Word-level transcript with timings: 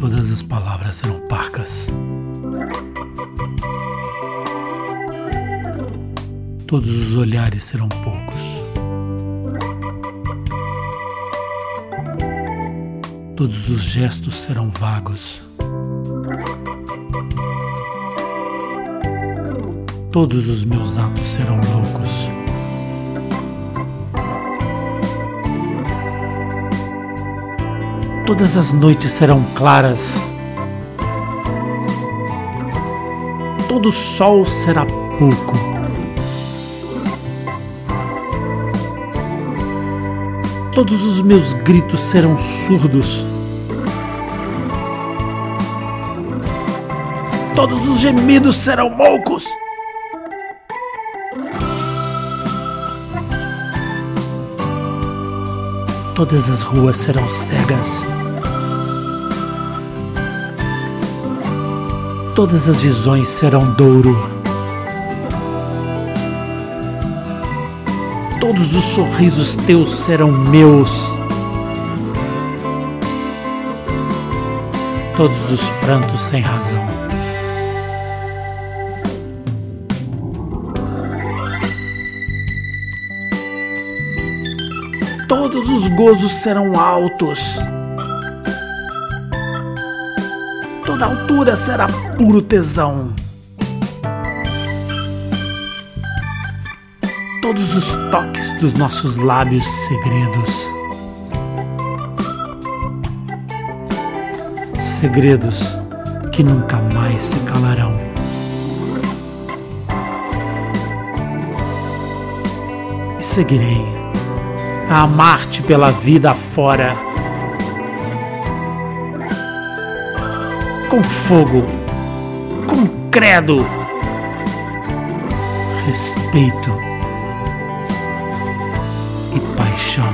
Todas 0.00 0.32
as 0.32 0.42
palavras 0.42 0.96
serão 0.96 1.20
parcas. 1.28 1.86
Todos 6.66 6.88
os 6.88 7.16
olhares 7.18 7.64
serão 7.64 7.86
poucos. 7.86 8.38
Todos 13.36 13.68
os 13.68 13.82
gestos 13.82 14.40
serão 14.40 14.70
vagos. 14.70 15.42
Todos 20.10 20.48
os 20.48 20.64
meus 20.64 20.96
atos 20.96 21.26
serão 21.26 21.56
loucos. 21.56 22.29
Todas 28.30 28.56
as 28.56 28.70
noites 28.70 29.10
serão 29.10 29.44
claras. 29.56 30.14
Todo 33.66 33.90
sol 33.90 34.46
será 34.46 34.86
pouco. 34.86 35.58
Todos 40.72 41.02
os 41.02 41.20
meus 41.22 41.54
gritos 41.54 42.02
serão 42.02 42.36
surdos. 42.36 43.26
Todos 47.56 47.88
os 47.88 47.98
gemidos 47.98 48.54
serão 48.54 48.90
moucos. 48.90 49.44
Todas 56.20 56.50
as 56.50 56.60
ruas 56.60 56.98
serão 56.98 57.26
cegas. 57.30 58.06
Todas 62.34 62.68
as 62.68 62.78
visões 62.78 63.26
serão 63.26 63.72
douro. 63.72 64.14
Todos 68.38 68.76
os 68.76 68.84
sorrisos 68.84 69.56
teus 69.56 69.88
serão 69.88 70.30
meus. 70.30 70.90
Todos 75.16 75.50
os 75.50 75.70
prantos 75.80 76.20
sem 76.20 76.42
razão. 76.42 77.09
Todos 85.30 85.70
os 85.70 85.86
gozos 85.86 86.32
serão 86.32 86.76
altos. 86.76 87.56
Toda 90.84 91.04
altura 91.06 91.54
será 91.54 91.86
puro 92.16 92.42
tesão. 92.42 93.14
Todos 97.40 97.76
os 97.76 97.92
toques 98.10 98.58
dos 98.58 98.72
nossos 98.72 99.18
lábios 99.18 99.64
segredos. 99.64 100.68
Segredos 104.80 105.76
que 106.32 106.42
nunca 106.42 106.76
mais 106.92 107.22
se 107.22 107.38
calarão. 107.40 107.96
Seguirei 113.20 113.99
a 114.90 115.02
amar-te 115.02 115.62
pela 115.62 115.92
vida 115.92 116.34
fora. 116.34 116.96
Com 120.90 121.00
fogo, 121.00 121.64
com 122.66 123.08
credo, 123.08 123.64
respeito 125.86 126.76
e 129.32 129.56
paixão. 129.56 130.12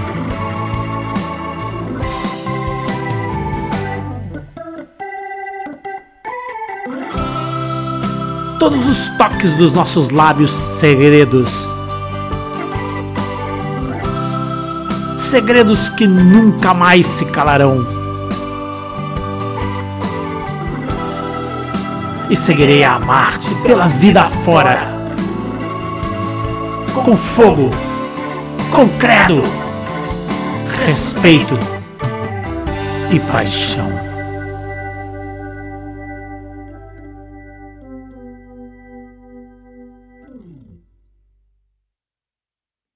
Todos 8.58 8.86
os 8.86 9.08
toques 9.16 9.54
dos 9.54 9.72
nossos 9.72 10.10
lábios 10.10 10.50
segredos 10.50 11.75
segredos 15.26 15.88
que 15.88 16.06
nunca 16.06 16.72
mais 16.72 17.04
se 17.04 17.24
calarão. 17.26 17.86
E 22.30 22.36
seguirei 22.36 22.84
a 22.84 22.94
amar-te 22.94 23.52
pela 23.56 23.86
vida 23.86 24.24
fora, 24.44 24.80
com 27.04 27.16
fogo, 27.16 27.70
com 28.70 28.88
credo, 28.98 29.42
respeito 30.84 31.58
e 33.10 33.20
paixão. 33.20 34.05